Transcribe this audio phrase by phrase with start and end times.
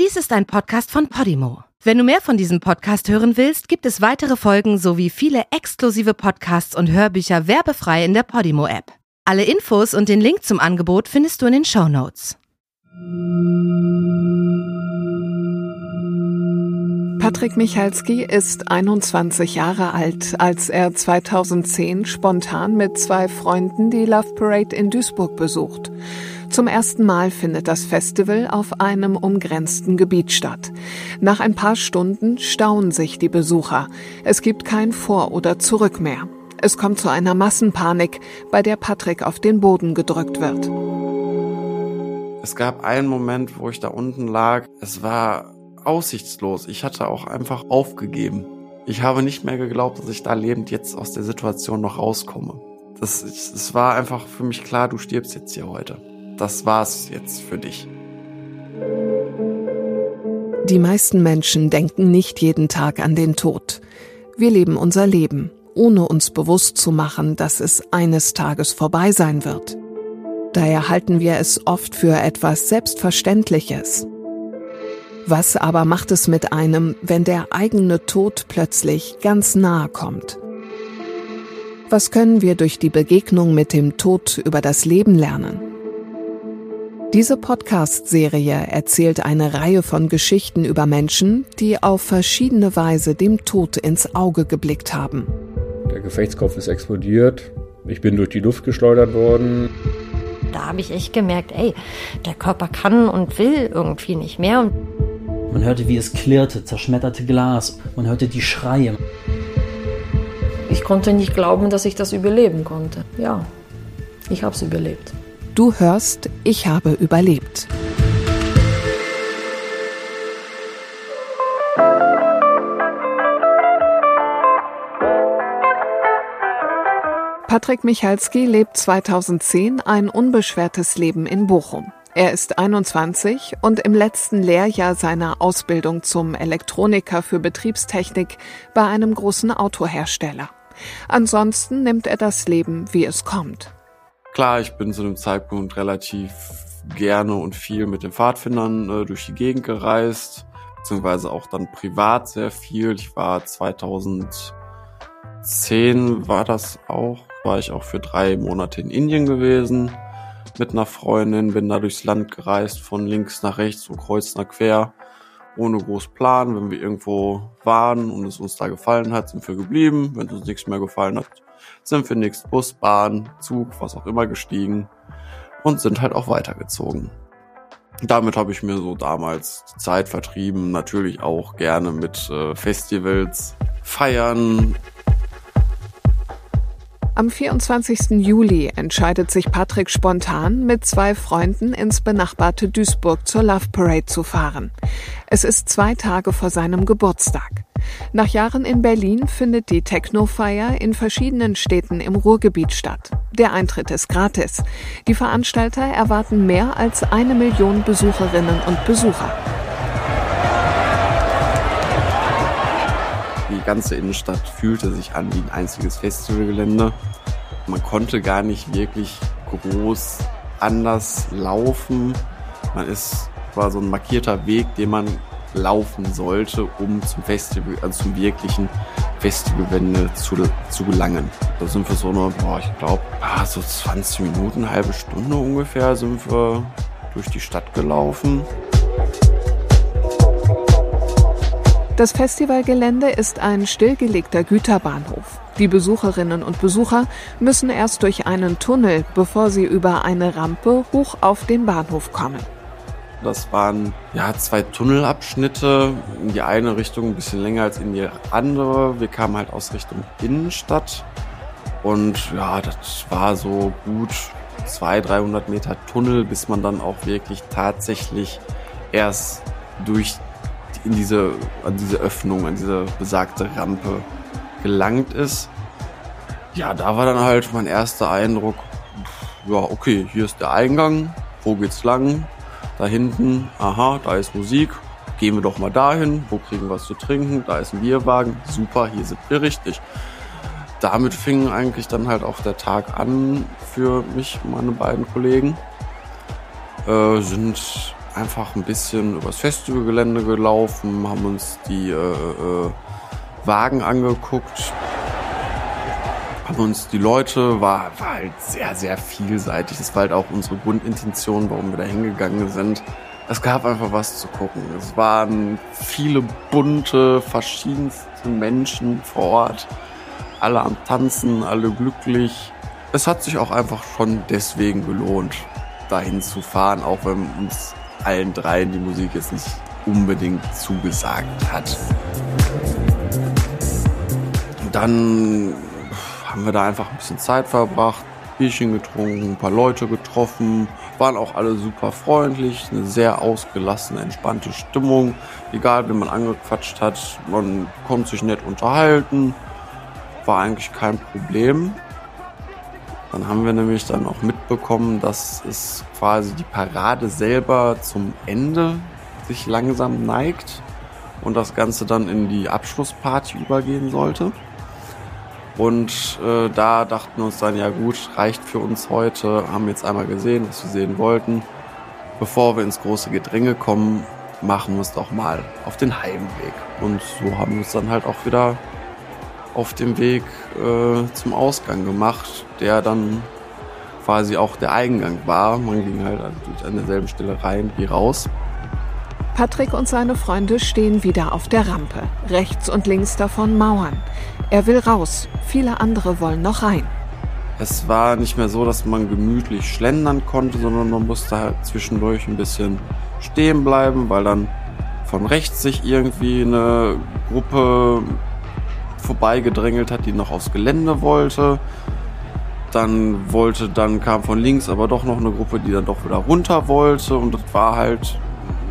[0.00, 1.64] Dies ist ein Podcast von Podimo.
[1.84, 6.14] Wenn du mehr von diesem Podcast hören willst, gibt es weitere Folgen sowie viele exklusive
[6.14, 8.90] Podcasts und Hörbücher werbefrei in der Podimo-App.
[9.26, 12.38] Alle Infos und den Link zum Angebot findest du in den Show Notes.
[17.22, 24.34] Patrick Michalski ist 21 Jahre alt, als er 2010 spontan mit zwei Freunden die Love
[24.36, 25.92] Parade in Duisburg besucht.
[26.52, 30.70] Zum ersten Mal findet das Festival auf einem umgrenzten Gebiet statt.
[31.18, 33.88] Nach ein paar Stunden staunen sich die Besucher.
[34.22, 36.28] Es gibt kein Vor- oder Zurück mehr.
[36.60, 38.20] Es kommt zu einer Massenpanik,
[38.50, 40.70] bei der Patrick auf den Boden gedrückt wird.
[42.42, 44.66] Es gab einen Moment, wo ich da unten lag.
[44.82, 46.68] Es war aussichtslos.
[46.68, 48.44] Ich hatte auch einfach aufgegeben.
[48.84, 52.60] Ich habe nicht mehr geglaubt, dass ich da lebend jetzt aus der Situation noch rauskomme.
[53.00, 56.11] Das, es war einfach für mich klar, du stirbst jetzt hier heute.
[56.42, 57.86] Das war's jetzt für dich.
[60.68, 63.80] Die meisten Menschen denken nicht jeden Tag an den Tod.
[64.36, 69.44] Wir leben unser Leben, ohne uns bewusst zu machen, dass es eines Tages vorbei sein
[69.44, 69.78] wird.
[70.52, 74.08] Daher halten wir es oft für etwas Selbstverständliches.
[75.28, 80.40] Was aber macht es mit einem, wenn der eigene Tod plötzlich ganz nahe kommt?
[81.88, 85.71] Was können wir durch die Begegnung mit dem Tod über das Leben lernen?
[87.12, 93.76] Diese Podcast-Serie erzählt eine Reihe von Geschichten über Menschen, die auf verschiedene Weise dem Tod
[93.76, 95.26] ins Auge geblickt haben.
[95.90, 97.52] Der Gefechtskopf ist explodiert.
[97.86, 99.68] Ich bin durch die Luft geschleudert worden.
[100.54, 101.74] Da habe ich echt gemerkt, ey,
[102.24, 104.70] der Körper kann und will irgendwie nicht mehr.
[105.52, 107.78] Man hörte, wie es klirrte, zerschmetterte Glas.
[107.94, 108.96] Man hörte die Schreie.
[110.70, 113.04] Ich konnte nicht glauben, dass ich das überleben konnte.
[113.18, 113.44] Ja,
[114.30, 115.12] ich habe es überlebt.
[115.54, 117.68] Du hörst, ich habe überlebt.
[127.48, 131.92] Patrick Michalski lebt 2010 ein unbeschwertes Leben in Bochum.
[132.14, 138.38] Er ist 21 und im letzten Lehrjahr seiner Ausbildung zum Elektroniker für Betriebstechnik
[138.72, 140.48] bei einem großen Autohersteller.
[141.08, 143.74] Ansonsten nimmt er das Leben, wie es kommt.
[144.32, 146.32] Klar, ich bin zu dem Zeitpunkt relativ
[146.96, 150.46] gerne und viel mit den Pfadfindern äh, durch die Gegend gereist,
[150.78, 152.92] beziehungsweise auch dann privat sehr viel.
[152.92, 159.90] Ich war 2010 war das auch, war ich auch für drei Monate in Indien gewesen
[160.58, 164.48] mit einer Freundin, bin da durchs Land gereist, von links nach rechts, so kreuz nach
[164.48, 164.94] quer,
[165.58, 166.56] ohne groß Plan.
[166.56, 170.12] Wenn wir irgendwo waren und es uns da gefallen hat, sind wir geblieben.
[170.14, 171.26] Wenn es uns nichts mehr gefallen hat,
[171.82, 174.88] sind wir nächst Bus, Bahn, Zug, was auch immer gestiegen
[175.62, 177.10] und sind halt auch weitergezogen.
[178.02, 183.54] Damit habe ich mir so damals die Zeit vertrieben, natürlich auch gerne mit äh, Festivals,
[183.82, 184.74] Feiern,
[187.14, 188.10] am 24.
[188.24, 194.22] Juli entscheidet sich Patrick spontan, mit zwei Freunden ins benachbarte Duisburg zur Love Parade zu
[194.22, 194.70] fahren.
[195.26, 197.64] Es ist zwei Tage vor seinem Geburtstag.
[198.12, 203.10] Nach Jahren in Berlin findet die Techno-Feier in verschiedenen Städten im Ruhrgebiet statt.
[203.32, 204.62] Der Eintritt ist gratis.
[205.08, 209.51] Die Veranstalter erwarten mehr als eine Million Besucherinnen und Besucher.
[213.64, 216.92] Ganze Innenstadt fühlte sich an wie ein einziges Festivalgelände.
[217.66, 219.18] Man konnte gar nicht wirklich
[219.50, 220.18] groß
[220.60, 222.14] anders laufen.
[222.74, 225.06] Man ist, war so ein markierter Weg, den man
[225.54, 228.68] laufen sollte, um zum Festival, also zum wirklichen
[229.18, 230.36] Festivalwende zu,
[230.70, 231.30] zu gelangen.
[231.60, 235.94] Da sind wir so eine, boah, ich glaube, ah, so 20 Minuten, halbe Stunde ungefähr
[235.94, 236.64] sind wir
[237.14, 238.42] durch die Stadt gelaufen.
[242.02, 245.38] Das Festivalgelände ist ein stillgelegter Güterbahnhof.
[245.58, 247.06] Die Besucherinnen und Besucher
[247.38, 252.40] müssen erst durch einen Tunnel, bevor sie über eine Rampe hoch auf den Bahnhof kommen.
[253.22, 258.08] Das waren ja zwei Tunnelabschnitte in die eine Richtung ein bisschen länger als in die
[258.32, 258.98] andere.
[258.98, 261.04] Wir kamen halt aus Richtung Innenstadt
[261.84, 264.10] und ja, das war so gut
[264.66, 268.40] 200, 300 Meter Tunnel, bis man dann auch wirklich tatsächlich
[268.90, 269.42] erst
[269.84, 270.16] durch
[270.84, 271.32] in diese,
[271.64, 274.02] an diese Öffnung, an diese besagte Rampe
[274.62, 275.48] gelangt ist.
[276.54, 278.56] Ja, da war dann halt mein erster Eindruck,
[279.46, 281.12] ja, okay, hier ist der Eingang,
[281.42, 282.24] wo geht's lang?
[282.78, 284.70] Da hinten, aha, da ist Musik,
[285.18, 288.36] gehen wir doch mal dahin, wo kriegen wir was zu trinken, da ist ein Bierwagen,
[288.44, 289.80] super, hier sind wir richtig.
[290.80, 295.56] Damit fing eigentlich dann halt auch der Tag an für mich, meine beiden Kollegen.
[296.88, 302.70] Äh, sind einfach ein bisschen übers Festivalgelände gelaufen, haben uns die äh, äh,
[303.44, 304.72] Wagen angeguckt,
[306.46, 309.78] haben uns die Leute, war, war halt sehr, sehr vielseitig.
[309.78, 312.82] Das war halt auch unsere Grundintention, warum wir da hingegangen sind.
[313.28, 314.62] Es gab einfach was zu gucken.
[314.76, 319.68] Es waren viele bunte, verschiedenste Menschen vor Ort.
[320.40, 322.52] Alle am Tanzen, alle glücklich.
[322.92, 325.34] Es hat sich auch einfach schon deswegen gelohnt,
[325.88, 327.74] dahin zu fahren, auch wenn uns
[328.04, 329.46] allen dreien die Musik jetzt nicht
[329.86, 331.76] unbedingt zugesagt hat.
[334.62, 335.54] Und dann
[336.26, 338.04] haben wir da einfach ein bisschen Zeit verbracht,
[338.38, 340.66] Bierchen getrunken, ein paar Leute getroffen,
[340.98, 345.14] waren auch alle super freundlich, eine sehr ausgelassene, entspannte Stimmung.
[345.52, 349.34] Egal, wie man angequatscht hat, man konnte sich nett unterhalten,
[350.24, 351.74] war eigentlich kein Problem.
[353.12, 358.76] Dann haben wir nämlich dann auch mitbekommen, dass es quasi die Parade selber zum Ende
[359.28, 360.62] sich langsam neigt
[361.20, 364.32] und das Ganze dann in die Abschlussparty übergehen sollte.
[365.58, 369.84] Und äh, da dachten wir uns dann, ja gut, reicht für uns heute, haben jetzt
[369.84, 371.42] einmal gesehen, was wir sehen wollten.
[372.18, 374.06] Bevor wir ins große Gedränge kommen,
[374.40, 376.54] machen wir es doch mal auf den Heimweg.
[376.80, 378.56] Und so haben wir uns dann halt auch wieder
[379.54, 380.22] auf dem Weg
[380.56, 383.22] äh, zum Ausgang gemacht, der dann
[384.04, 385.58] quasi auch der Eingang war.
[385.58, 386.20] Man ging halt
[386.64, 388.28] an derselben Stelle rein wie raus.
[389.34, 392.02] Patrick und seine Freunde stehen wieder auf der Rampe.
[392.28, 393.96] Rechts und links davon Mauern.
[394.50, 395.28] Er will raus.
[395.46, 396.86] Viele andere wollen noch rein.
[397.58, 402.26] Es war nicht mehr so, dass man gemütlich schlendern konnte, sondern man musste halt zwischendurch
[402.28, 402.78] ein bisschen
[403.20, 404.48] stehen bleiben, weil dann
[405.06, 406.96] von rechts sich irgendwie eine
[407.30, 408.02] Gruppe
[409.02, 411.58] vorbeigedrängelt hat, die noch aufs Gelände wollte.
[412.72, 416.16] Dann wollte, dann kam von links aber doch noch eine Gruppe, die dann doch wieder
[416.16, 418.18] runter wollte und das war halt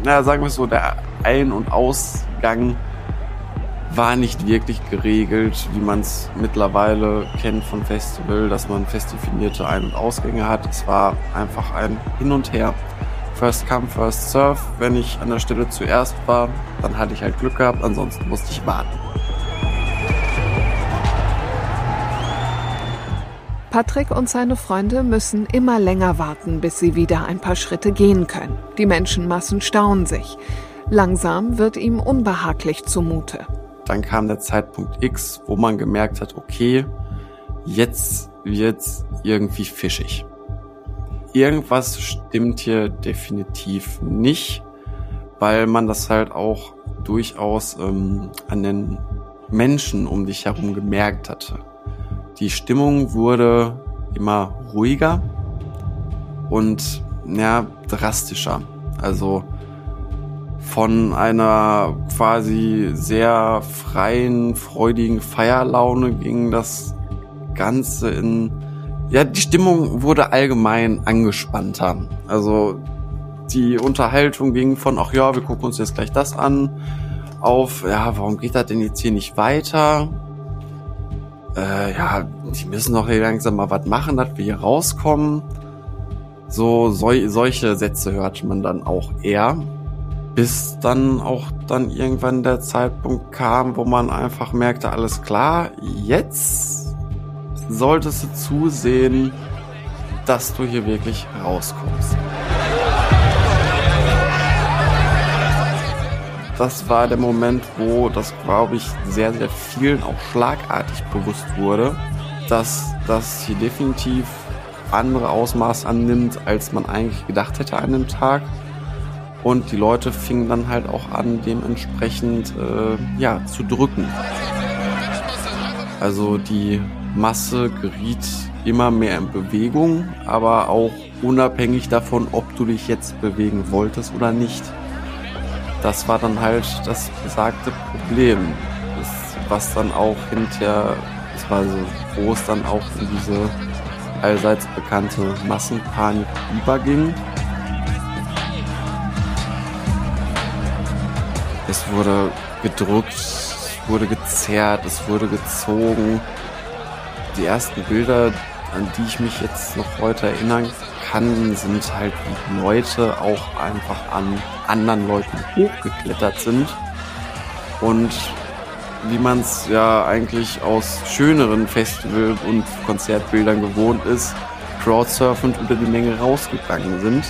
[0.04, 2.76] naja, sagen wir es so, der Ein- und Ausgang
[3.94, 9.68] war nicht wirklich geregelt, wie man es mittlerweile kennt von Festival, dass man fest definierte
[9.68, 10.68] Ein- und Ausgänge hat.
[10.70, 12.74] Es war einfach ein Hin und Her.
[13.36, 14.60] First come, first serve.
[14.80, 16.48] Wenn ich an der Stelle zuerst war,
[16.82, 19.11] dann hatte ich halt Glück gehabt, ansonsten musste ich warten.
[23.72, 28.28] Patrick und seine Freunde müssen immer länger warten, bis sie wieder ein paar Schritte gehen
[28.28, 28.60] können.
[28.78, 30.38] Die Menschenmassen stauen sich.
[30.90, 33.48] Langsam wird ihm unbehaglich zumute.
[33.86, 36.86] Dann kam der Zeitpunkt X, wo man gemerkt hat, okay,
[37.64, 40.26] jetzt wird's irgendwie fischig.
[41.32, 44.64] Irgendwas stimmt hier definitiv nicht,
[45.40, 46.74] weil man das halt auch
[47.06, 48.98] durchaus ähm, an den
[49.50, 51.60] Menschen um dich herum gemerkt hatte.
[52.42, 53.80] Die Stimmung wurde
[54.16, 55.22] immer ruhiger
[56.50, 58.64] und ja, drastischer.
[59.00, 59.44] Also
[60.60, 66.96] von einer quasi sehr freien, freudigen Feierlaune ging das
[67.54, 68.52] Ganze in
[69.10, 72.08] ja, die Stimmung wurde allgemein angespannter.
[72.28, 72.80] Also
[73.54, 76.82] die Unterhaltung ging von, ach ja, wir gucken uns jetzt gleich das an,
[77.40, 80.08] auf, ja, warum geht das denn jetzt hier nicht weiter?
[81.56, 85.42] Äh, ja, die müssen doch hier langsam mal was machen, dass wir hier rauskommen.
[86.48, 89.58] So, sol solche Sätze hört man dann auch eher.
[90.36, 96.96] Bis dann auch dann irgendwann der Zeitpunkt kam, wo man einfach merkte, alles klar, jetzt
[97.70, 99.34] solltest du zusehen,
[100.26, 102.18] dass du hier wirklich rauskommst.
[106.62, 111.96] Das war der Moment, wo das, glaube ich, sehr, sehr vielen auch schlagartig bewusst wurde,
[112.50, 114.26] dass das hier definitiv
[114.92, 118.44] andere Ausmaß annimmt, als man eigentlich gedacht hätte an dem Tag.
[119.42, 124.08] Und die Leute fingen dann halt auch an, dementsprechend äh, ja, zu drücken.
[126.00, 126.80] Also die
[127.16, 128.24] Masse geriet
[128.66, 130.92] immer mehr in Bewegung, aber auch
[131.24, 134.62] unabhängig davon, ob du dich jetzt bewegen wolltest oder nicht
[135.82, 138.54] das war dann halt das besagte Problem,
[138.98, 139.10] das,
[139.50, 140.96] was dann auch hinterher,
[141.34, 141.78] das war so,
[142.16, 143.50] wo es dann auch in diese
[144.22, 146.28] allseits bekannte Massenpanik
[146.62, 147.14] überging.
[151.68, 156.20] Es wurde gedrückt, es wurde gezerrt, es wurde gezogen.
[157.38, 158.32] Die ersten Bilder,
[158.74, 160.70] an die ich mich jetzt noch heute erinnern
[161.12, 162.14] kann, sind halt,
[162.50, 166.68] wie Leute auch einfach an anderen Leuten hochgeklettert sind.
[167.82, 168.12] Und
[169.10, 174.34] wie man es ja eigentlich aus schöneren Festival- und Konzertbildern gewohnt ist,
[174.84, 177.26] crowdsurfend unter die Menge rausgegangen sind.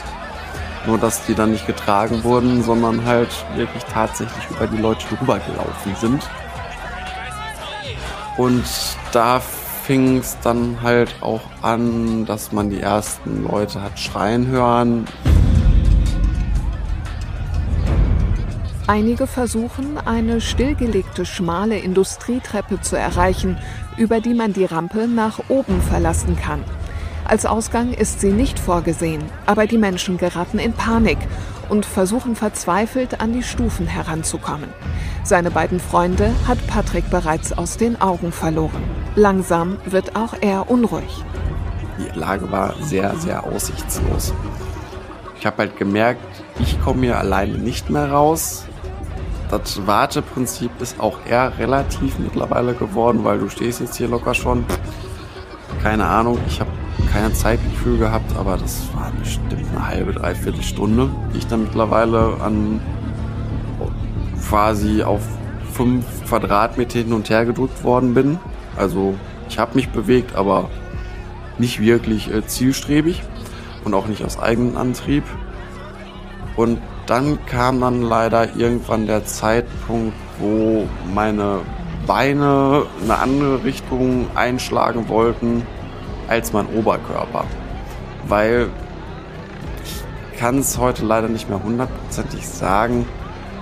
[0.85, 5.39] Nur, dass die dann nicht getragen wurden, sondern halt wirklich tatsächlich über die Leute drüber
[5.39, 6.29] gelaufen sind.
[8.37, 8.65] Und
[9.11, 9.41] da
[9.91, 15.03] fing es dann halt auch an, dass man die ersten Leute hat schreien hören.
[18.87, 23.57] Einige versuchen, eine stillgelegte schmale Industrietreppe zu erreichen,
[23.97, 26.63] über die man die Rampe nach oben verlassen kann.
[27.25, 31.17] Als Ausgang ist sie nicht vorgesehen, aber die Menschen geraten in Panik
[31.71, 34.69] und versuchen verzweifelt an die Stufen heranzukommen.
[35.23, 38.83] Seine beiden Freunde hat Patrick bereits aus den Augen verloren.
[39.15, 41.23] Langsam wird auch er unruhig.
[41.97, 44.33] Die Lage war sehr, sehr aussichtslos.
[45.39, 46.21] Ich habe halt gemerkt,
[46.59, 48.65] ich komme hier alleine nicht mehr raus.
[49.49, 54.65] Das Warteprinzip ist auch eher relativ mittlerweile geworden, weil du stehst jetzt hier locker schon.
[55.81, 56.70] Keine Ahnung, ich habe
[57.11, 62.37] keine Zeitgefühl gehabt, aber das war bestimmt eine halbe, dreiviertel Stunde, die ich dann mittlerweile
[62.41, 62.79] an
[64.47, 65.21] quasi auf
[65.73, 68.39] fünf Quadratmeter hin und her gedrückt worden bin.
[68.77, 69.15] Also
[69.49, 70.69] ich habe mich bewegt, aber
[71.57, 73.21] nicht wirklich äh, zielstrebig
[73.83, 75.23] und auch nicht aus eigenem Antrieb.
[76.55, 81.59] Und dann kam dann leider irgendwann der Zeitpunkt, wo meine
[82.07, 85.63] Beine eine andere Richtung einschlagen wollten
[86.31, 87.43] als mein Oberkörper.
[88.27, 88.69] Weil
[89.83, 93.05] ich kann es heute leider nicht mehr hundertprozentig sagen.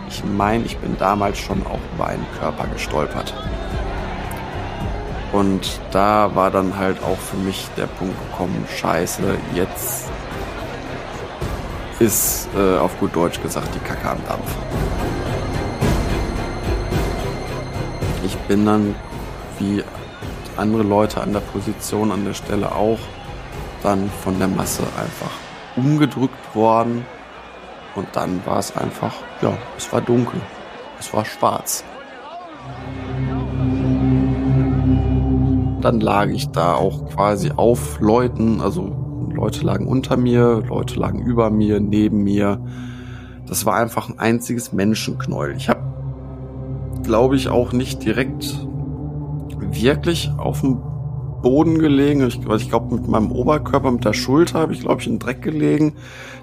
[0.08, 3.34] Ich meine, ich bin damals schon auch über einen Körper gestolpert.
[5.34, 9.22] Und da war dann halt auch für mich der Punkt gekommen, scheiße,
[9.56, 10.10] jetzt
[12.00, 14.56] ist äh, auf gut Deutsch gesagt die Kacke am Dampf.
[18.24, 18.96] Ich bin dann
[19.58, 19.84] wie
[20.60, 23.00] andere Leute an der Position, an der Stelle auch,
[23.82, 25.32] dann von der Masse einfach
[25.76, 27.06] umgedrückt worden.
[27.96, 30.40] Und dann war es einfach, ja, es war dunkel.
[31.00, 31.84] Es war schwarz.
[35.82, 38.92] Dann lag ich da auch quasi auf Leuten, also
[39.32, 42.62] Leute lagen unter mir, Leute lagen über mir, neben mir.
[43.48, 45.56] Das war einfach ein einziges Menschenknäuel.
[45.56, 45.82] Ich habe,
[47.04, 48.68] glaube ich, auch nicht direkt
[49.74, 50.82] wirklich auf dem
[51.42, 52.26] Boden gelegen.
[52.28, 55.42] Ich, ich glaube, mit meinem Oberkörper, mit der Schulter habe ich, glaube ich, in Dreck
[55.42, 55.94] gelegen.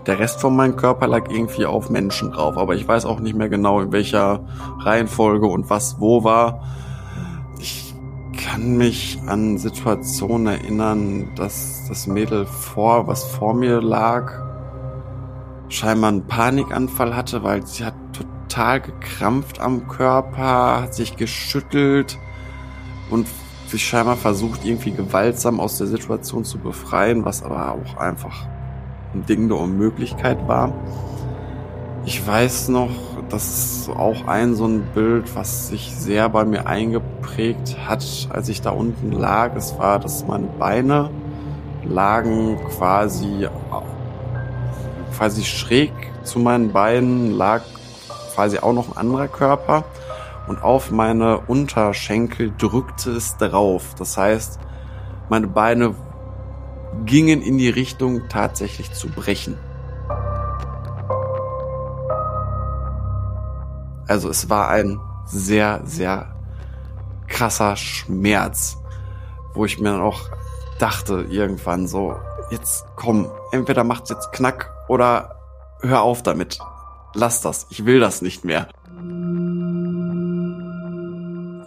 [0.06, 2.56] Der Rest von meinem Körper lag irgendwie auf Menschen drauf.
[2.56, 4.44] Aber ich weiß auch nicht mehr genau, in welcher
[4.80, 6.62] Reihenfolge und was wo war.
[7.58, 7.94] Ich
[8.36, 14.32] kann mich an Situationen erinnern, dass das Mädel vor, was vor mir lag,
[15.68, 22.18] scheinbar einen Panikanfall hatte, weil sie hat total gekrampft am Körper, hat sich geschüttelt
[23.10, 23.26] und
[23.66, 28.46] sich scheinbar versucht, irgendwie gewaltsam aus der Situation zu befreien, was aber auch einfach
[29.14, 30.72] ein Ding der Unmöglichkeit war.
[32.04, 32.90] Ich weiß noch,
[33.28, 38.48] das ist auch ein so ein Bild, was sich sehr bei mir eingeprägt hat, als
[38.48, 39.56] ich da unten lag.
[39.56, 41.10] Es war, dass meine Beine
[41.84, 43.48] lagen quasi,
[45.16, 47.62] quasi schräg zu meinen Beinen lag
[48.34, 49.84] quasi auch noch ein anderer Körper
[50.46, 53.94] und auf meine Unterschenkel drückte es drauf.
[53.98, 54.58] Das heißt,
[55.28, 55.94] meine Beine
[57.04, 59.58] gingen in die Richtung tatsächlich zu brechen.
[64.08, 66.34] Also es war ein sehr, sehr
[67.26, 68.78] krasser Schmerz,
[69.54, 70.20] wo ich mir dann auch
[70.78, 72.14] dachte irgendwann so,
[72.50, 75.40] jetzt komm, entweder macht's jetzt Knack oder
[75.80, 76.58] hör auf damit.
[77.14, 78.68] Lass das, ich will das nicht mehr.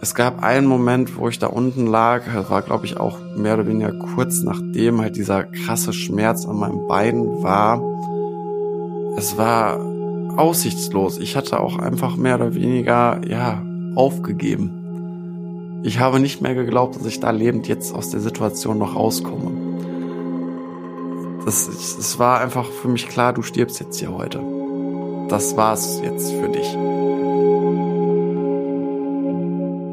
[0.02, 3.54] Es gab einen Moment, wo ich da unten lag, das war glaube ich auch mehr
[3.54, 7.82] oder weniger kurz nachdem halt dieser krasse Schmerz an meinem Bein war.
[9.16, 9.78] Es war
[10.38, 11.18] aussichtslos.
[11.18, 13.62] Ich hatte auch einfach mehr oder weniger, ja,
[13.94, 15.80] aufgegeben.
[15.82, 19.50] Ich habe nicht mehr geglaubt, dass ich da lebend jetzt aus der Situation noch rauskomme.
[21.44, 24.40] Das, es war einfach für mich klar, du stirbst jetzt hier heute.
[25.28, 26.76] Das war's jetzt für dich.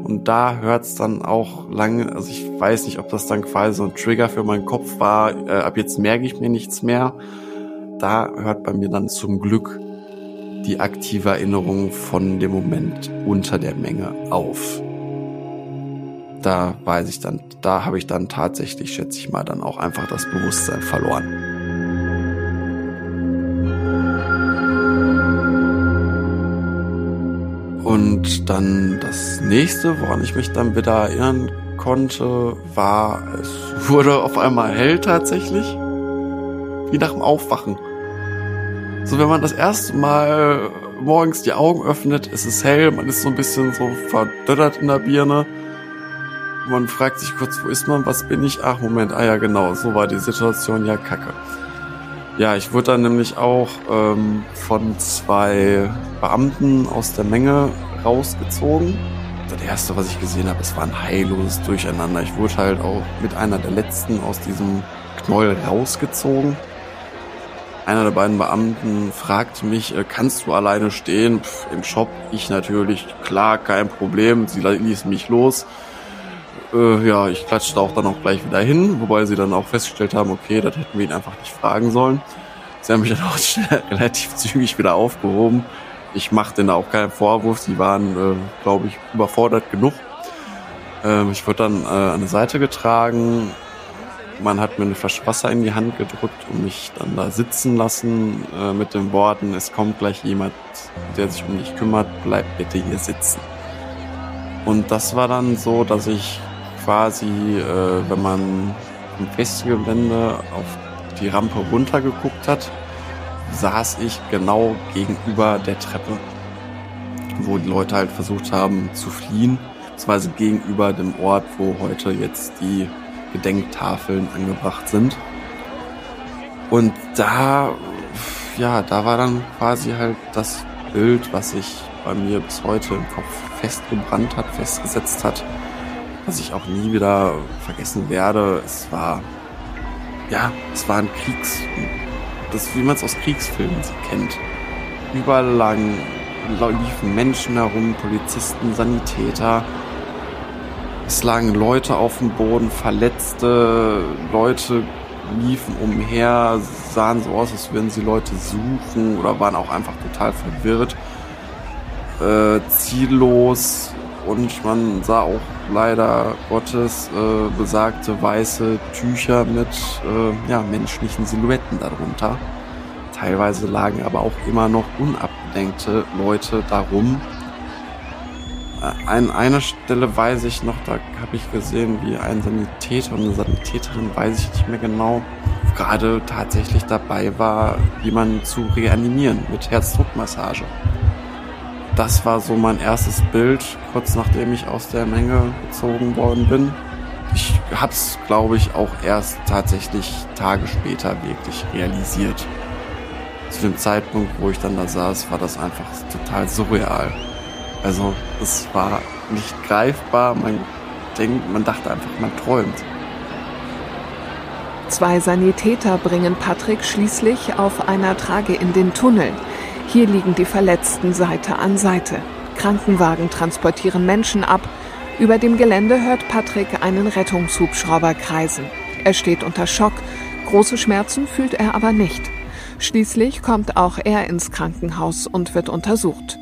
[0.08, 3.84] Und da hört's dann auch lange, also ich weiß nicht, ob das dann quasi so
[3.84, 7.12] ein Trigger für meinen Kopf war, äh, ab jetzt merke ich mir nichts mehr.
[7.98, 9.78] Da hört bei mir dann zum Glück
[10.64, 14.80] die aktive Erinnerung von dem Moment unter der Menge auf.
[16.40, 20.08] Da weiß ich dann, da habe ich dann tatsächlich, schätze ich mal, dann auch einfach
[20.08, 21.47] das Bewusstsein verloren.
[27.98, 33.50] Und dann das nächste, woran ich mich dann wieder erinnern konnte, war, es
[33.88, 35.66] wurde auf einmal hell tatsächlich.
[36.92, 37.76] Wie nach dem Aufwachen.
[39.02, 43.22] So, wenn man das erste Mal morgens die Augen öffnet, ist es hell, man ist
[43.22, 45.44] so ein bisschen so verdöttert in der Birne.
[46.68, 48.60] Man fragt sich kurz, wo ist man, was bin ich?
[48.62, 51.32] Ach, Moment, ah ja, genau, so war die Situation, ja, kacke.
[52.38, 55.90] Ja, ich wurde dann nämlich auch ähm, von zwei
[56.20, 57.70] Beamten aus der Menge
[58.04, 58.98] rausgezogen.
[59.48, 62.22] Das erste, was ich gesehen habe, es war ein heilloses Durcheinander.
[62.22, 64.82] Ich wurde halt auch mit einer der letzten aus diesem
[65.24, 66.56] Knoll rausgezogen.
[67.86, 71.40] Einer der beiden Beamten fragte mich, äh, kannst du alleine stehen?
[71.42, 74.46] Pff, Im Shop, ich natürlich, klar, kein Problem.
[74.46, 75.64] Sie ließ mich los.
[76.74, 80.12] Äh, ja, ich klatschte auch dann auch gleich wieder hin, wobei sie dann auch festgestellt
[80.12, 82.20] haben, okay, das hätten wir ihn einfach nicht fragen sollen.
[82.82, 83.38] Sie haben mich dann auch
[83.90, 85.64] relativ zügig wieder aufgehoben.
[86.14, 89.92] Ich machte denen auch keinen Vorwurf, sie waren, äh, glaube ich, überfordert genug.
[91.04, 93.50] Ähm, ich wurde dann äh, an die Seite getragen,
[94.40, 97.76] man hat mir eine Flasche Wasser in die Hand gedrückt und mich dann da sitzen
[97.76, 100.52] lassen äh, mit den Worten, es kommt gleich jemand,
[101.16, 103.40] der sich um dich kümmert, bleib bitte hier sitzen.
[104.64, 106.40] Und das war dann so, dass ich
[106.84, 108.74] quasi, äh, wenn man
[109.18, 110.78] im Festivalgelände auf
[111.20, 112.70] die Rampe runtergeguckt hat,
[113.52, 116.18] saß ich genau gegenüber der Treppe,
[117.40, 119.58] wo die Leute halt versucht haben zu fliehen,
[119.90, 122.88] beziehungsweise gegenüber dem Ort, wo heute jetzt die
[123.32, 125.16] Gedenktafeln angebracht sind.
[126.70, 127.70] Und da,
[128.58, 133.08] ja, da war dann quasi halt das Bild, was sich bei mir bis heute im
[133.08, 133.26] Kopf
[133.60, 135.44] festgebrannt hat, festgesetzt hat,
[136.26, 138.62] was ich auch nie wieder vergessen werde.
[138.64, 139.22] Es war,
[140.30, 141.58] ja, es war ein Kriegs,
[142.52, 143.76] das, wie man es aus Kriegsfilmen
[144.08, 144.36] kennt.
[145.14, 145.94] Überall lang
[146.48, 149.64] liefen Menschen herum, Polizisten, Sanitäter,
[151.06, 154.82] es lagen Leute auf dem Boden, verletzte Leute
[155.40, 156.60] liefen umher,
[156.92, 160.96] sahen so aus, als würden sie Leute suchen oder waren auch einfach total verwirrt,
[162.20, 163.94] äh, ziellos
[164.26, 165.40] und man sah auch
[165.72, 172.36] leider Gottes äh, besagte weiße Tücher mit äh, ja, menschlichen Silhouetten darunter.
[173.12, 177.20] Teilweise lagen aber auch immer noch unabgedenkte Leute darum,
[179.06, 183.34] an einer Stelle weiß ich noch, da habe ich gesehen, wie ein Sanitäter und eine
[183.34, 185.22] Sanitäterin, weiß ich nicht mehr genau,
[185.76, 190.64] gerade tatsächlich dabei war, jemanden zu reanimieren mit Herzdruckmassage.
[191.98, 196.72] Das war so mein erstes Bild, kurz nachdem ich aus der Menge gezogen worden bin.
[197.34, 202.46] Ich habe es, glaube ich, auch erst tatsächlich Tage später wirklich realisiert.
[203.50, 207.12] Zu dem Zeitpunkt, wo ich dann da saß, war das einfach total surreal.
[207.82, 210.36] Also es war nicht greifbar.
[210.36, 210.60] Man
[211.18, 212.76] denkt, man dachte einfach, man träumt.
[214.86, 219.32] Zwei Sanitäter bringen Patrick schließlich auf einer Trage in den Tunnel.
[219.90, 222.20] Hier liegen die Verletzten Seite an Seite.
[222.58, 224.60] Krankenwagen transportieren Menschen ab.
[225.18, 228.66] Über dem Gelände hört Patrick einen Rettungshubschrauber kreisen.
[229.04, 229.94] Er steht unter Schock.
[230.44, 232.20] Große Schmerzen fühlt er aber nicht.
[232.78, 236.38] Schließlich kommt auch er ins Krankenhaus und wird untersucht.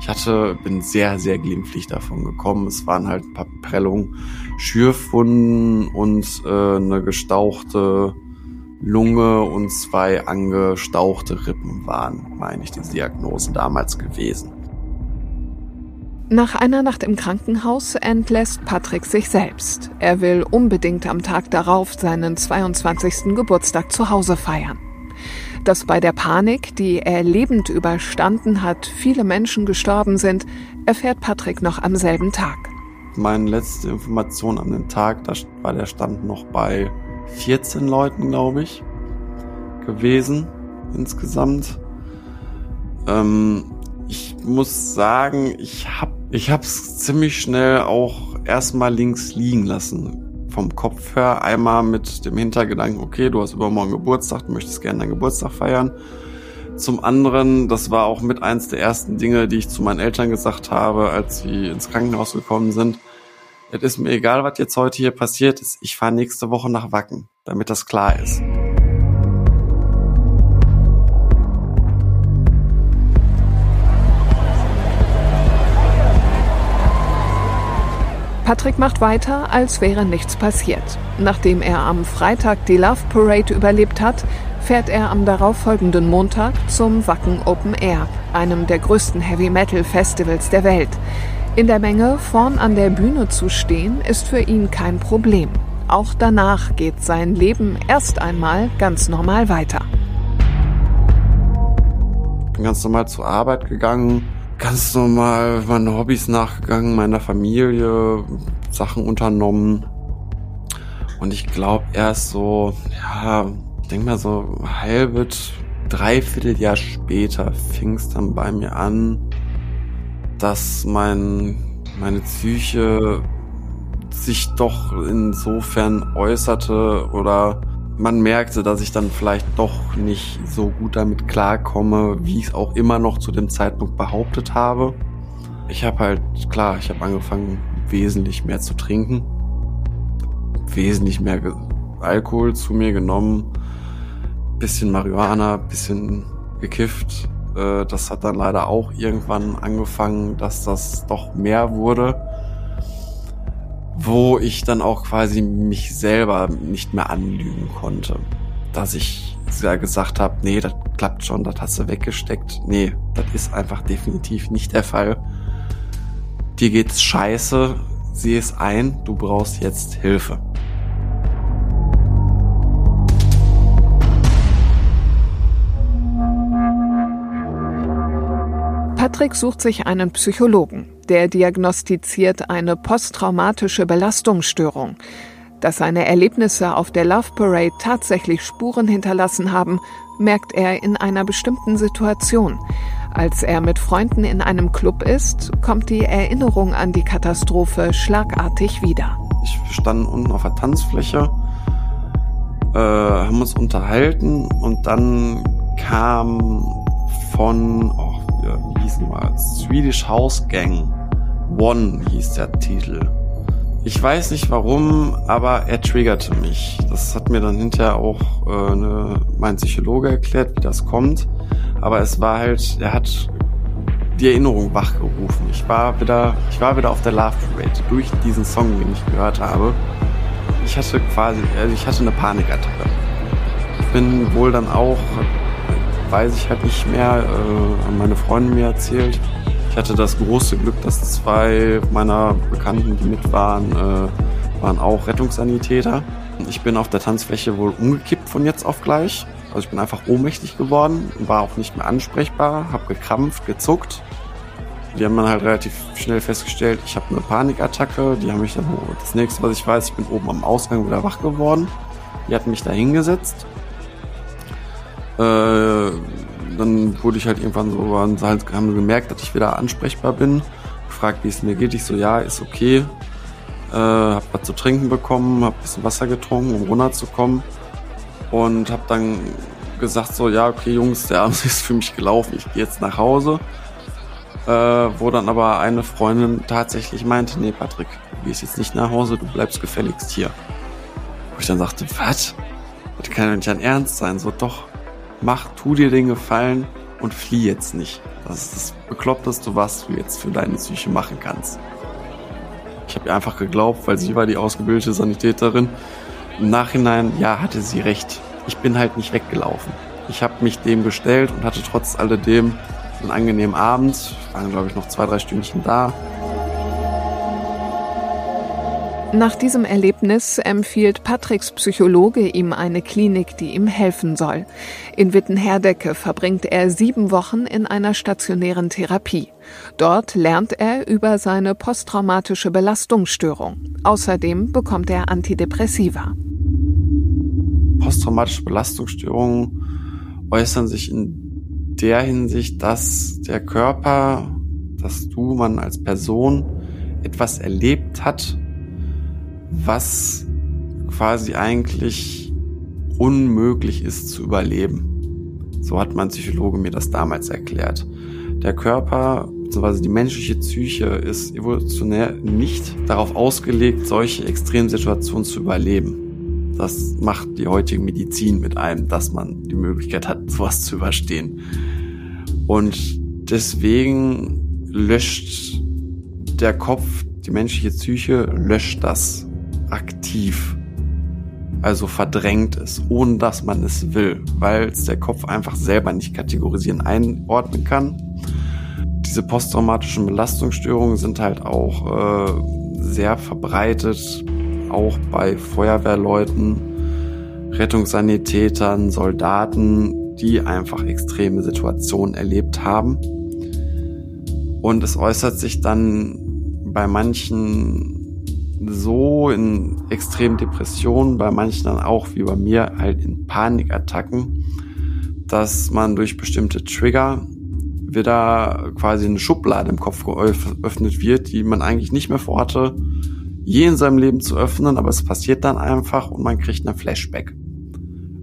[0.00, 2.66] Ich hatte, bin sehr, sehr glimpflich davon gekommen.
[2.66, 4.14] Es waren halt ein paar Prellungen,
[4.56, 8.14] Schürfwunden und äh, eine gestauchte
[8.86, 14.52] Lunge und zwei angestauchte Rippen waren, meine ich, die Diagnosen damals gewesen.
[16.28, 19.90] Nach einer Nacht im Krankenhaus entlässt Patrick sich selbst.
[19.98, 23.34] Er will unbedingt am Tag darauf seinen 22.
[23.34, 24.78] Geburtstag zu Hause feiern
[25.64, 30.46] dass bei der Panik, die er lebend überstanden hat, viele Menschen gestorben sind,
[30.86, 32.56] erfährt Patrick noch am selben Tag.
[33.16, 36.88] Meine letzte Information an den Tag, da war der Stand noch bei
[37.26, 38.82] 14 Leuten, glaube ich,
[39.86, 40.46] gewesen
[40.94, 41.78] insgesamt.
[43.06, 43.64] Ähm,
[44.08, 50.74] ich muss sagen, ich habe ich hab's ziemlich schnell auch erstmal links liegen lassen vom
[50.74, 55.10] Kopf her einmal mit dem Hintergedanken, okay, du hast übermorgen Geburtstag, du möchtest gerne deinen
[55.10, 55.92] Geburtstag feiern.
[56.76, 60.30] Zum anderen, das war auch mit eins der ersten Dinge, die ich zu meinen Eltern
[60.30, 62.98] gesagt habe, als sie ins Krankenhaus gekommen sind.
[63.72, 65.78] Es ist mir egal, was jetzt heute hier passiert ist.
[65.80, 68.40] Ich fahre nächste Woche nach Wacken, damit das klar ist.
[78.44, 80.96] Patrick macht weiter, als wäre nichts passiert.
[81.18, 84.24] Nachdem er am Freitag die Love Parade überlebt hat,
[84.60, 90.50] fährt er am darauffolgenden Montag zum Wacken Open Air, einem der größten Heavy Metal Festivals
[90.50, 90.90] der Welt.
[91.56, 95.48] In der Menge vorn an der Bühne zu stehen, ist für ihn kein Problem.
[95.88, 99.80] Auch danach geht sein Leben erst einmal ganz normal weiter.
[102.52, 108.22] bin ganz normal zur Arbeit gegangen, ganz normal meine Hobbys nachgegangen, meiner Familie
[108.70, 109.86] Sachen unternommen.
[111.20, 113.46] Und ich glaube erst so, ja,
[113.80, 115.52] ich denke mal so halbes,
[115.88, 119.30] dreiviertel Jahr später fing es dann bei mir an,
[120.38, 121.56] dass mein,
[122.00, 123.22] meine Psyche
[124.10, 127.60] sich doch insofern äußerte oder
[127.98, 132.54] man merkte, dass ich dann vielleicht doch nicht so gut damit klarkomme, wie ich es
[132.54, 134.94] auch immer noch zu dem Zeitpunkt behauptet habe.
[135.68, 136.20] Ich habe halt,
[136.50, 139.22] klar, ich habe angefangen, wesentlich mehr zu trinken,
[140.74, 141.40] wesentlich mehr
[142.00, 143.44] Alkohol zu mir genommen,
[144.58, 146.24] bisschen Marihuana, bisschen
[146.60, 147.28] gekifft.
[147.56, 152.14] Äh, das hat dann leider auch irgendwann angefangen, dass das doch mehr wurde
[153.96, 158.18] wo ich dann auch quasi mich selber nicht mehr anlügen konnte.
[158.72, 162.60] Dass ich ja gesagt habe, nee, das klappt schon, das hast du weggesteckt.
[162.66, 165.16] Nee, das ist einfach definitiv nicht der Fall.
[166.58, 167.74] Dir geht's scheiße,
[168.12, 170.38] sieh es ein, du brauchst jetzt Hilfe.
[179.16, 180.84] Patrick sucht sich einen Psychologen.
[181.08, 184.96] Der diagnostiziert eine posttraumatische Belastungsstörung.
[185.60, 189.80] Dass seine Erlebnisse auf der Love Parade tatsächlich Spuren hinterlassen haben,
[190.18, 192.58] merkt er in einer bestimmten Situation.
[193.10, 198.82] Als er mit Freunden in einem Club ist, kommt die Erinnerung an die Katastrophe schlagartig
[198.82, 199.16] wieder.
[199.44, 201.30] Ich stand unten auf der Tanzfläche,
[202.74, 205.42] äh, haben uns unterhalten und dann
[205.78, 206.84] kam
[207.34, 208.26] von, oh,
[209.76, 210.90] Swedish House Gang
[211.58, 212.98] One hieß der Titel.
[213.84, 216.78] Ich weiß nicht warum, aber er triggerte mich.
[216.88, 221.28] Das hat mir dann hinterher auch äh, ne, mein Psychologe erklärt, wie das kommt.
[221.82, 223.28] Aber es war halt, er hat
[224.18, 225.46] die Erinnerung wachgerufen.
[225.50, 229.04] Ich war wieder, ich war wieder auf der Love Parade durch diesen Song, den ich
[229.12, 229.74] gehört habe.
[230.64, 232.88] Ich hatte quasi, also ich hatte eine Panikattacke.
[233.80, 234.96] Ich bin wohl dann auch,
[236.08, 239.20] weiß ich halt nicht mehr, äh, meine Freundin mir erzählt,
[239.76, 245.06] ich hatte das große Glück, dass zwei meiner Bekannten, die mit waren, äh, waren auch
[245.06, 246.02] Rettungssanitäter.
[246.48, 249.26] Ich bin auf der Tanzfläche wohl umgekippt von jetzt auf gleich.
[249.48, 254.02] Also ich bin einfach ohnmächtig geworden, war auch nicht mehr ansprechbar, habe gekrampft, gezuckt.
[254.98, 258.16] Die haben dann halt relativ schnell festgestellt, ich habe eine Panikattacke.
[258.22, 258.64] Die haben mich dann,
[258.98, 261.68] das nächste, was ich weiß, ich bin oben am Ausgang wieder wach geworden.
[262.30, 263.44] Die hatten mich da hingesetzt.
[265.18, 265.90] Äh,
[266.56, 270.42] dann wurde ich halt irgendwann so, waren, halt, haben gemerkt, dass ich wieder ansprechbar bin.
[270.88, 271.74] Gefragt, wie es mir geht.
[271.74, 272.84] Ich so, ja, ist okay.
[273.72, 277.42] Äh, hab was zu trinken bekommen, hab ein bisschen Wasser getrunken, um runterzukommen.
[278.30, 279.18] Und hab dann
[279.78, 282.96] gesagt so, ja, okay, Jungs, der Abend ist für mich gelaufen, ich gehe jetzt nach
[282.96, 283.38] Hause.
[284.46, 288.90] Äh, wo dann aber eine Freundin tatsächlich meinte, nee, Patrick, du gehst jetzt nicht nach
[288.90, 290.30] Hause, du bleibst gefälligst hier.
[291.34, 292.34] Wo ich dann sagte, was?
[292.98, 294.20] Das kann doch nicht ein Ernst sein.
[294.20, 294.68] So, doch,
[295.20, 296.66] mach, tu dir den Gefallen
[297.00, 298.00] und flieh jetzt nicht.
[298.26, 301.58] Das ist das Bekloppteste, was du jetzt für deine Psyche machen kannst.
[302.88, 305.68] Ich habe ihr einfach geglaubt, weil sie war die ausgebildete Sanitäterin.
[306.38, 308.20] Im Nachhinein, ja, hatte sie recht.
[308.46, 309.72] Ich bin halt nicht weggelaufen.
[310.08, 312.56] Ich habe mich dem gestellt und hatte trotz alledem
[313.02, 314.14] einen angenehmen Abend.
[314.32, 315.92] Waren, glaube ich, noch zwei, drei Stündchen da.
[319.12, 324.46] Nach diesem Erlebnis empfiehlt Patricks Psychologe ihm eine Klinik, die ihm helfen soll.
[324.96, 329.28] In Wittenherdecke verbringt er sieben Wochen in einer stationären Therapie.
[329.78, 333.56] Dort lernt er über seine posttraumatische Belastungsstörung.
[333.84, 336.14] Außerdem bekommt er Antidepressiva.
[337.78, 344.36] Posttraumatische Belastungsstörungen äußern sich in der Hinsicht, dass der Körper,
[344.80, 346.44] dass du, man als Person
[347.02, 348.36] etwas erlebt hat,
[349.50, 350.26] was
[350.96, 352.32] quasi eigentlich
[352.98, 355.50] unmöglich ist zu überleben.
[355.60, 357.86] So hat mein Psychologe mir das damals erklärt.
[358.42, 359.80] Der Körper bzw.
[359.82, 366.54] die menschliche Psyche ist evolutionär nicht darauf ausgelegt, solche Extremsituationen zu überleben.
[366.56, 371.40] Das macht die heutige Medizin mit einem, dass man die Möglichkeit hat, sowas zu überstehen.
[372.46, 375.60] Und deswegen löscht
[376.40, 379.26] der Kopf, die menschliche Psyche löscht das
[379.70, 380.56] aktiv,
[381.62, 386.14] also verdrängt es, ohne dass man es will, weil es der Kopf einfach selber nicht
[386.14, 387.96] kategorisieren, einordnen kann.
[389.00, 394.24] Diese posttraumatischen Belastungsstörungen sind halt auch äh, sehr verbreitet,
[394.70, 402.98] auch bei Feuerwehrleuten, Rettungssanitätern, Soldaten, die einfach extreme Situationen erlebt haben.
[404.62, 406.18] Und es äußert sich dann
[406.66, 407.95] bei manchen
[408.64, 414.44] so in extremen Depressionen, bei manchen dann auch wie bei mir halt in Panikattacken,
[415.26, 417.26] dass man durch bestimmte Trigger
[417.88, 422.76] wieder quasi eine Schublade im Kopf geöffnet wird, die man eigentlich nicht mehr vorhatte,
[423.44, 426.76] je in seinem Leben zu öffnen, aber es passiert dann einfach und man kriegt einen
[426.76, 427.34] Flashback.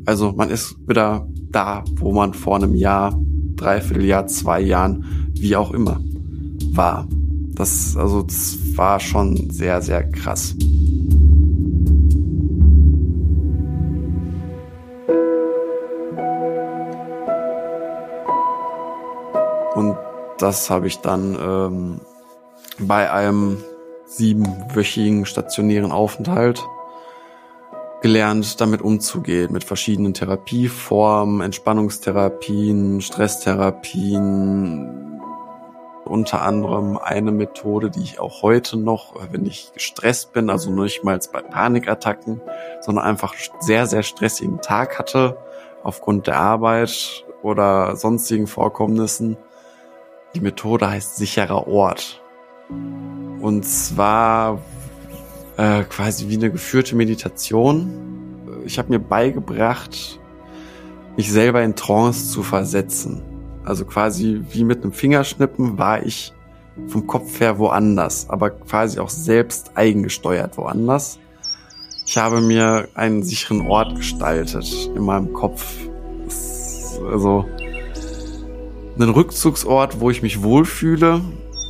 [0.05, 3.17] Also man ist wieder da, wo man vor einem Jahr,
[3.55, 6.01] dreiviertel Jahr, zwei Jahren, wie auch immer,
[6.71, 7.07] war.
[7.55, 10.55] Das, also, das war schon sehr, sehr krass.
[19.75, 19.97] Und
[20.37, 21.99] das habe ich dann ähm,
[22.79, 23.57] bei einem
[24.05, 26.63] siebenwöchigen stationären Aufenthalt
[28.01, 35.12] gelernt, damit umzugehen, mit verschiedenen Therapieformen, Entspannungstherapien, Stresstherapien,
[36.05, 41.03] unter anderem eine Methode, die ich auch heute noch, wenn ich gestresst bin, also nicht
[41.03, 42.41] mal bei Panikattacken,
[42.81, 45.37] sondern einfach sehr, sehr stressigen Tag hatte,
[45.83, 49.37] aufgrund der Arbeit oder sonstigen Vorkommnissen.
[50.35, 52.21] Die Methode heißt sicherer Ort.
[53.41, 54.59] Und zwar
[55.57, 58.63] äh, quasi wie eine geführte Meditation.
[58.65, 60.19] Ich habe mir beigebracht,
[61.17, 63.32] mich selber in Trance zu versetzen.
[63.65, 66.33] Also quasi wie mit einem Fingerschnippen war ich
[66.87, 71.19] vom Kopf her woanders, aber quasi auch selbst eigengesteuert woanders.
[72.05, 75.65] Ich habe mir einen sicheren Ort gestaltet in meinem Kopf.
[77.09, 77.45] Also
[78.95, 81.21] einen Rückzugsort, wo ich mich wohlfühle,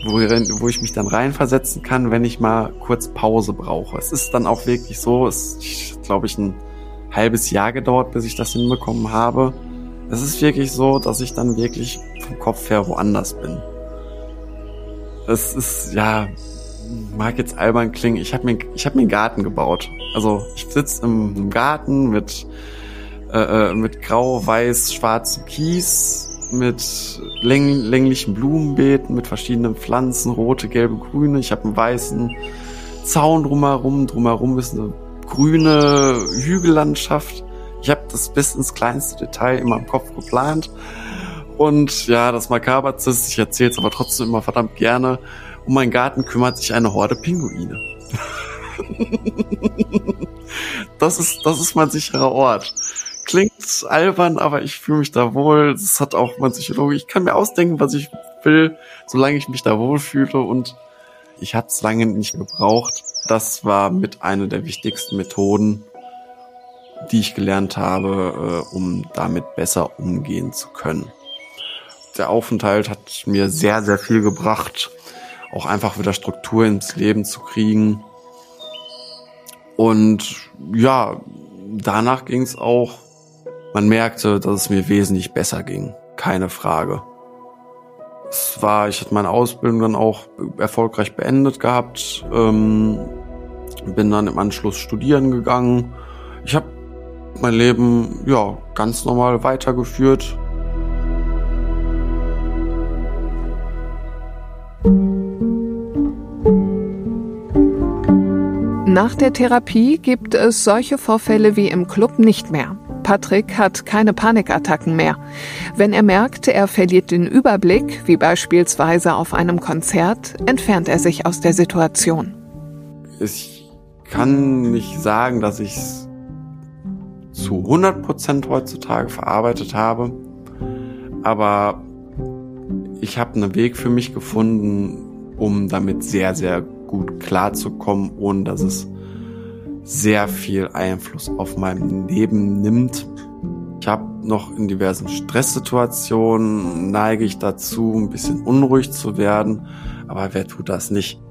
[0.05, 3.97] wo, ich mich dann reinversetzen kann, wenn ich mal kurz Pause brauche.
[3.97, 6.55] Es ist dann auch wirklich so, es glaube ich ein
[7.11, 9.53] halbes Jahr gedauert, bis ich das hinbekommen habe
[10.13, 13.57] es ist wirklich so, dass ich dann wirklich vom Kopf her woanders bin.
[15.27, 16.27] Es ist, ja,
[17.17, 19.89] mag jetzt albern klingen, ich habe mir, ich hab mir einen Garten gebaut.
[20.15, 22.45] Also ich sitze im, Garten mit,
[23.31, 26.83] äh, äh, mit grau, weiß, schwarzem Kies, mit
[27.41, 31.39] läng, länglichen Blumenbeeten, mit verschiedenen Pflanzen, rote, gelbe, grüne.
[31.39, 32.35] Ich habe einen weißen
[33.03, 34.05] Zaun drumherum.
[34.05, 34.93] Drumherum ist eine
[35.25, 37.42] grüne Hügellandschaft.
[37.83, 40.71] Ich habe das bis ins kleinste Detail immer im Kopf geplant.
[41.57, 45.19] Und ja, das Makaberste ist, ich erzähle es aber trotzdem immer verdammt gerne,
[45.65, 47.77] um meinen Garten kümmert sich eine Horde Pinguine.
[50.97, 52.73] das ist, das ist mein sicherer Ort.
[53.25, 55.73] Klingt albern, aber ich fühle mich da wohl.
[55.73, 56.95] Das hat auch mein Psychologe.
[56.95, 58.09] Ich kann mir ausdenken, was ich
[58.43, 60.77] will, solange ich mich da wohlfühle und
[61.41, 63.03] ich hatte es lange nicht gebraucht.
[63.27, 65.83] Das war mit einer der wichtigsten Methoden,
[67.11, 71.11] die ich gelernt habe, äh, um damit besser umgehen zu können.
[72.17, 74.91] Der Aufenthalt hat mir sehr, sehr viel gebracht,
[75.51, 78.03] auch einfach wieder Struktur ins Leben zu kriegen.
[79.75, 80.35] Und
[80.73, 81.21] ja,
[81.77, 82.93] danach ging es auch,
[83.73, 87.01] man merkte, dass es mir wesentlich besser ging, keine Frage.
[88.29, 92.99] Es war, ich hatte meine Ausbildung dann auch erfolgreich beendet gehabt, ähm,
[93.95, 95.93] bin dann im Anschluss studieren gegangen.
[96.45, 96.65] Ich habe
[97.43, 100.37] mein Leben ja ganz normal weitergeführt.
[108.87, 112.77] Nach der Therapie gibt es solche Vorfälle wie im Club nicht mehr.
[113.03, 115.17] Patrick hat keine Panikattacken mehr.
[115.75, 121.25] Wenn er merkt, er verliert den Überblick, wie beispielsweise auf einem Konzert, entfernt er sich
[121.25, 122.33] aus der Situation.
[123.19, 123.69] Ich
[124.09, 126.02] kann nicht sagen, dass ich es
[127.33, 130.11] zu 100% heutzutage verarbeitet habe.
[131.23, 131.81] Aber
[133.01, 138.61] ich habe einen Weg für mich gefunden, um damit sehr, sehr gut klarzukommen, ohne dass
[138.61, 138.87] es
[139.83, 143.07] sehr viel Einfluss auf mein Leben nimmt.
[143.81, 149.67] Ich habe noch in diversen Stresssituationen neige ich dazu, ein bisschen unruhig zu werden,
[150.07, 151.22] aber wer tut das nicht?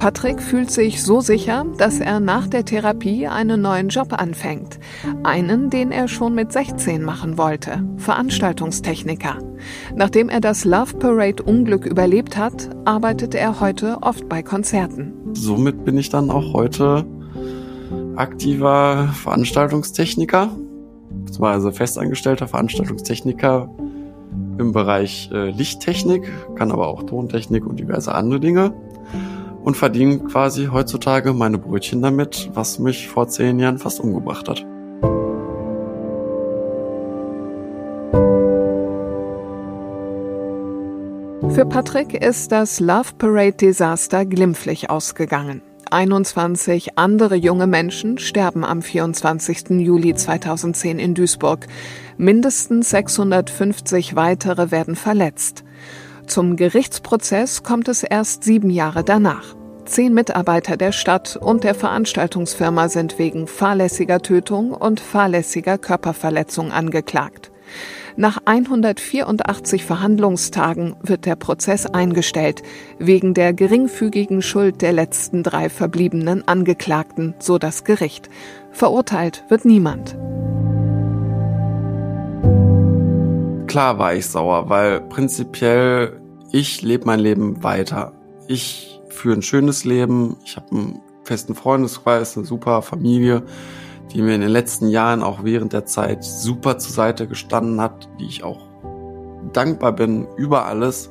[0.00, 4.78] Patrick fühlt sich so sicher, dass er nach der Therapie einen neuen Job anfängt.
[5.24, 7.84] Einen, den er schon mit 16 machen wollte.
[7.98, 9.36] Veranstaltungstechniker.
[9.94, 15.12] Nachdem er das Love Parade Unglück überlebt hat, arbeitet er heute oft bei Konzerten.
[15.34, 17.04] Somit bin ich dann auch heute
[18.16, 20.48] aktiver Veranstaltungstechniker,
[21.10, 23.68] beziehungsweise festangestellter Veranstaltungstechniker
[24.56, 28.72] im Bereich äh, Lichttechnik, kann aber auch Tontechnik und diverse andere Dinge
[29.62, 34.66] und verdiene quasi heutzutage meine Brötchen damit, was mich vor zehn Jahren fast umgebracht hat.
[41.54, 45.62] Für Patrick ist das Love Parade Desaster glimpflich ausgegangen.
[45.90, 49.70] 21 andere junge Menschen sterben am 24.
[49.70, 51.66] Juli 2010 in Duisburg.
[52.16, 55.64] Mindestens 650 weitere werden verletzt.
[56.30, 59.56] Zum Gerichtsprozess kommt es erst sieben Jahre danach.
[59.84, 67.50] Zehn Mitarbeiter der Stadt und der Veranstaltungsfirma sind wegen fahrlässiger Tötung und fahrlässiger Körperverletzung angeklagt.
[68.14, 72.62] Nach 184 Verhandlungstagen wird der Prozess eingestellt,
[73.00, 78.30] wegen der geringfügigen Schuld der letzten drei verbliebenen Angeklagten, so das Gericht.
[78.70, 80.16] Verurteilt wird niemand.
[83.66, 86.19] Klar war ich sauer, weil prinzipiell
[86.52, 88.12] ich lebe mein Leben weiter.
[88.48, 93.42] Ich führe ein schönes Leben, ich habe einen festen Freundeskreis, eine super Familie
[94.12, 98.08] die mir in den letzten Jahren auch während der Zeit super zur Seite gestanden hat,
[98.18, 98.66] die ich auch
[99.52, 101.10] dankbar bin über alles.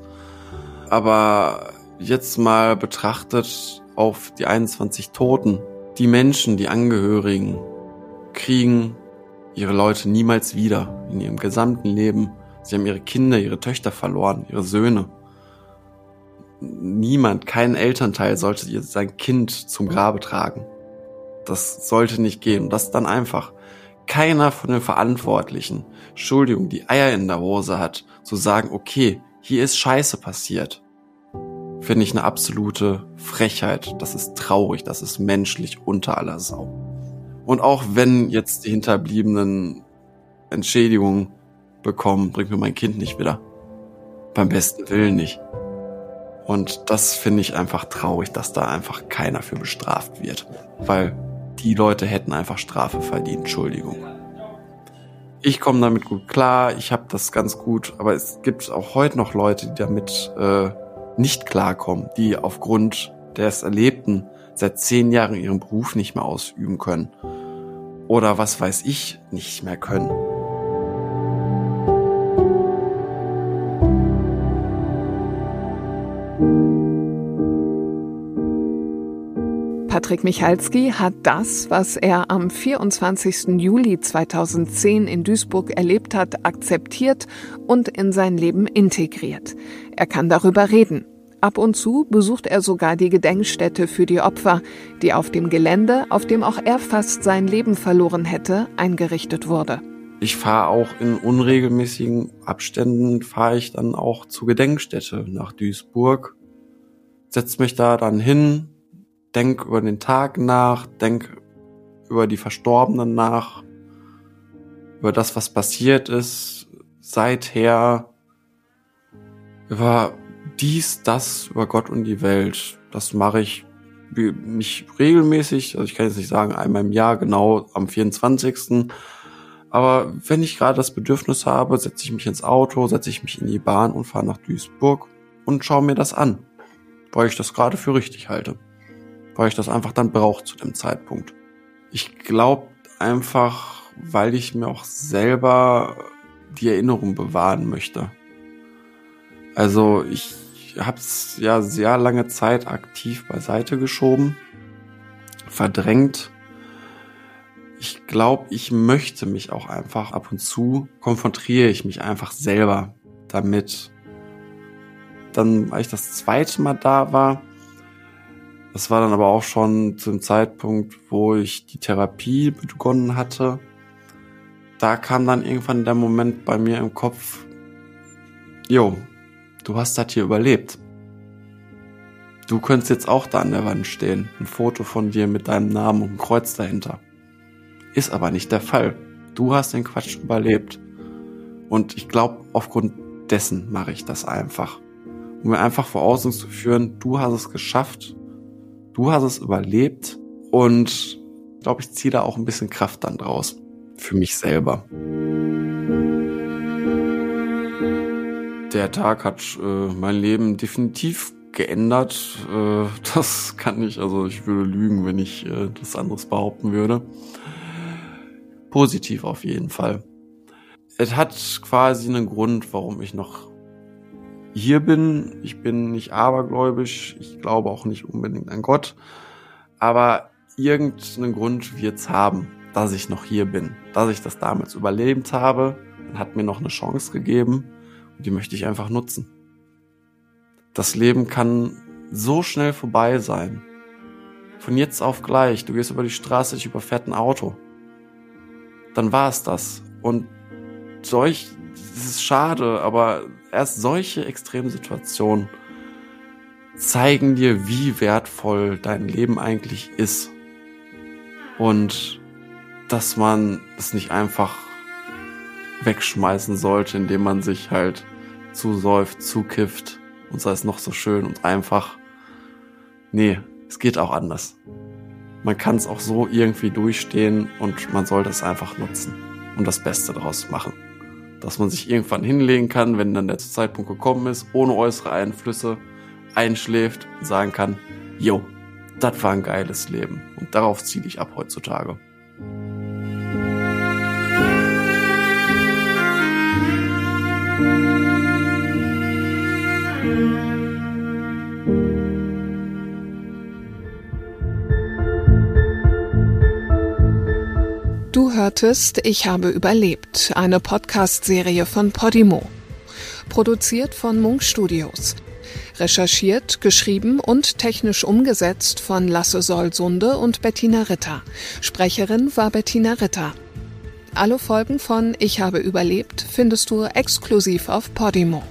[0.90, 5.60] Aber jetzt mal betrachtet auf die 21 Toten,
[5.98, 7.58] die Menschen, die Angehörigen,
[8.34, 8.96] kriegen
[9.56, 12.32] ihre Leute niemals wieder in ihrem gesamten Leben.
[12.64, 15.06] Sie haben ihre Kinder, ihre Töchter verloren, ihre Söhne.
[16.62, 20.66] Niemand, kein Elternteil sollte sein Kind zum Grabe tragen.
[21.46, 22.70] Das sollte nicht gehen.
[22.70, 23.54] das dann einfach
[24.08, 29.64] keiner von den Verantwortlichen, Entschuldigung, die Eier in der Hose hat, zu sagen, okay, hier
[29.64, 30.82] ist Scheiße passiert,
[31.80, 33.96] finde ich eine absolute Frechheit.
[34.00, 37.44] Das ist traurig, das ist menschlich unter aller Sau.
[37.46, 39.84] Und auch wenn jetzt die Hinterbliebenen
[40.50, 41.32] Entschädigung
[41.84, 43.40] bekommen, bringt mir mein Kind nicht wieder.
[44.34, 45.40] Beim besten Willen nicht.
[46.50, 50.48] Und das finde ich einfach traurig, dass da einfach keiner für bestraft wird.
[50.80, 51.16] Weil
[51.60, 53.98] die Leute hätten einfach Strafe verdient, Entschuldigung.
[55.44, 59.16] Ich komme damit gut klar, ich habe das ganz gut, aber es gibt auch heute
[59.20, 60.72] noch Leute, die damit äh,
[61.18, 67.10] nicht klarkommen, die aufgrund des Erlebten seit zehn Jahren ihren Beruf nicht mehr ausüben können.
[68.08, 70.10] Oder was weiß ich, nicht mehr können.
[80.10, 83.60] Patrick Michalski hat das, was er am 24.
[83.60, 87.28] Juli 2010 in Duisburg erlebt hat, akzeptiert
[87.68, 89.56] und in sein Leben integriert.
[89.96, 91.06] Er kann darüber reden.
[91.42, 94.64] Ab und zu besucht er sogar die Gedenkstätte für die Opfer,
[95.04, 99.80] die auf dem Gelände, auf dem auch er fast sein Leben verloren hätte, eingerichtet wurde.
[100.22, 106.36] Ich fahre auch in unregelmäßigen Abständen, fahre ich dann auch zur Gedenkstätte nach Duisburg,
[107.28, 108.70] setze mich da dann hin,
[109.36, 111.38] denk über den Tag nach, denk
[112.10, 113.64] über die Verstorbenen nach,
[115.00, 116.68] über das, was passiert ist,
[117.00, 118.10] seither,
[119.70, 120.14] über
[120.60, 122.80] dies, das, über Gott und die Welt.
[122.92, 123.66] Das mache ich
[124.16, 128.88] nicht regelmäßig, also ich kann jetzt nicht sagen einmal im Jahr, genau am 24.
[129.70, 133.40] Aber wenn ich gerade das Bedürfnis habe, setze ich mich ins Auto, setze ich mich
[133.40, 135.08] in die Bahn und fahre nach Duisburg
[135.46, 136.40] und schaue mir das an,
[137.12, 138.58] weil ich das gerade für richtig halte
[139.40, 141.34] weil ich das einfach dann brauche zu dem Zeitpunkt.
[141.92, 142.68] Ich glaube
[143.00, 145.96] einfach, weil ich mir auch selber
[146.60, 148.12] die Erinnerung bewahren möchte.
[149.56, 150.36] Also ich
[150.78, 154.36] habe es ja sehr lange Zeit aktiv beiseite geschoben,
[155.48, 156.32] verdrängt.
[157.80, 162.94] Ich glaube, ich möchte mich auch einfach ab und zu konfrontiere ich mich einfach selber
[163.30, 163.90] damit.
[165.32, 167.42] Dann, als ich das zweite Mal da war,
[168.74, 173.60] das war dann aber auch schon zum Zeitpunkt, wo ich die Therapie begonnen hatte.
[174.78, 177.46] Da kam dann irgendwann der Moment bei mir im Kopf,
[178.68, 178.96] jo,
[179.64, 180.78] du hast das hier überlebt.
[182.48, 185.70] Du könntest jetzt auch da an der Wand stehen, ein Foto von dir mit deinem
[185.70, 187.00] Namen und ein Kreuz dahinter.
[187.94, 188.96] Ist aber nicht der Fall.
[189.36, 190.80] Du hast den Quatsch überlebt.
[191.70, 192.94] Und ich glaube, aufgrund
[193.30, 194.80] dessen mache ich das einfach.
[195.44, 198.16] Um mir einfach vor Augen zu führen, du hast es geschafft
[198.94, 200.18] Du hast es überlebt
[200.52, 201.20] und
[201.62, 203.58] glaube, ich ziehe da auch ein bisschen Kraft dann draus.
[203.98, 204.86] Für mich selber.
[208.74, 212.38] Der Tag hat äh, mein Leben definitiv geändert.
[212.52, 217.02] Äh, das kann ich, also ich würde lügen, wenn ich äh, das anderes behaupten würde.
[218.70, 220.04] Positiv auf jeden Fall.
[220.98, 223.49] Es hat quasi einen Grund, warum ich noch
[224.54, 225.40] hier bin.
[225.44, 228.96] Ich bin nicht abergläubisch, ich glaube auch nicht unbedingt an Gott,
[229.80, 235.34] aber irgendeinen Grund wird's haben, dass ich noch hier bin, dass ich das damals überlebt
[235.34, 235.78] habe,
[236.14, 237.66] hat mir noch eine Chance gegeben
[238.18, 239.28] und die möchte ich einfach nutzen.
[240.74, 241.78] Das Leben kann
[242.12, 243.62] so schnell vorbei sein.
[244.60, 245.66] Von jetzt auf gleich.
[245.66, 247.56] Du gehst über die Straße, dich überfährt ein Auto.
[248.94, 249.82] Dann war es das.
[250.02, 250.28] Und
[251.02, 255.50] solch, es ist schade, aber erst solche extremen Situationen
[256.76, 260.32] zeigen dir, wie wertvoll dein Leben eigentlich ist.
[261.58, 262.20] Und
[262.88, 264.56] dass man es nicht einfach
[265.84, 268.06] wegschmeißen sollte, indem man sich halt
[268.54, 270.00] zusäuft, zukifft
[270.32, 271.98] und sei es noch so schön und einfach.
[273.12, 274.56] Nee, es geht auch anders.
[275.44, 279.14] Man kann es auch so irgendwie durchstehen und man sollte es einfach nutzen
[279.58, 280.74] und das Beste daraus machen.
[281.40, 285.78] Dass man sich irgendwann hinlegen kann, wenn dann der Zeitpunkt gekommen ist, ohne äußere Einflüsse,
[286.36, 287.78] einschläft und sagen kann,
[288.18, 288.42] yo,
[289.00, 290.22] das war ein geiles Leben.
[290.38, 291.98] Und darauf ziele ich ab heutzutage.
[300.02, 300.39] Du
[308.40, 312.44] hörtest Ich habe überlebt, eine Podcast-Serie von Podimo.
[313.28, 315.18] Produziert von Munk Studios.
[315.78, 321.22] Recherchiert, geschrieben und technisch umgesetzt von Lasse Solsunde und Bettina Ritter.
[321.60, 323.34] Sprecherin war Bettina Ritter.
[324.16, 328.42] Alle Folgen von Ich habe überlebt findest du exklusiv auf Podimo.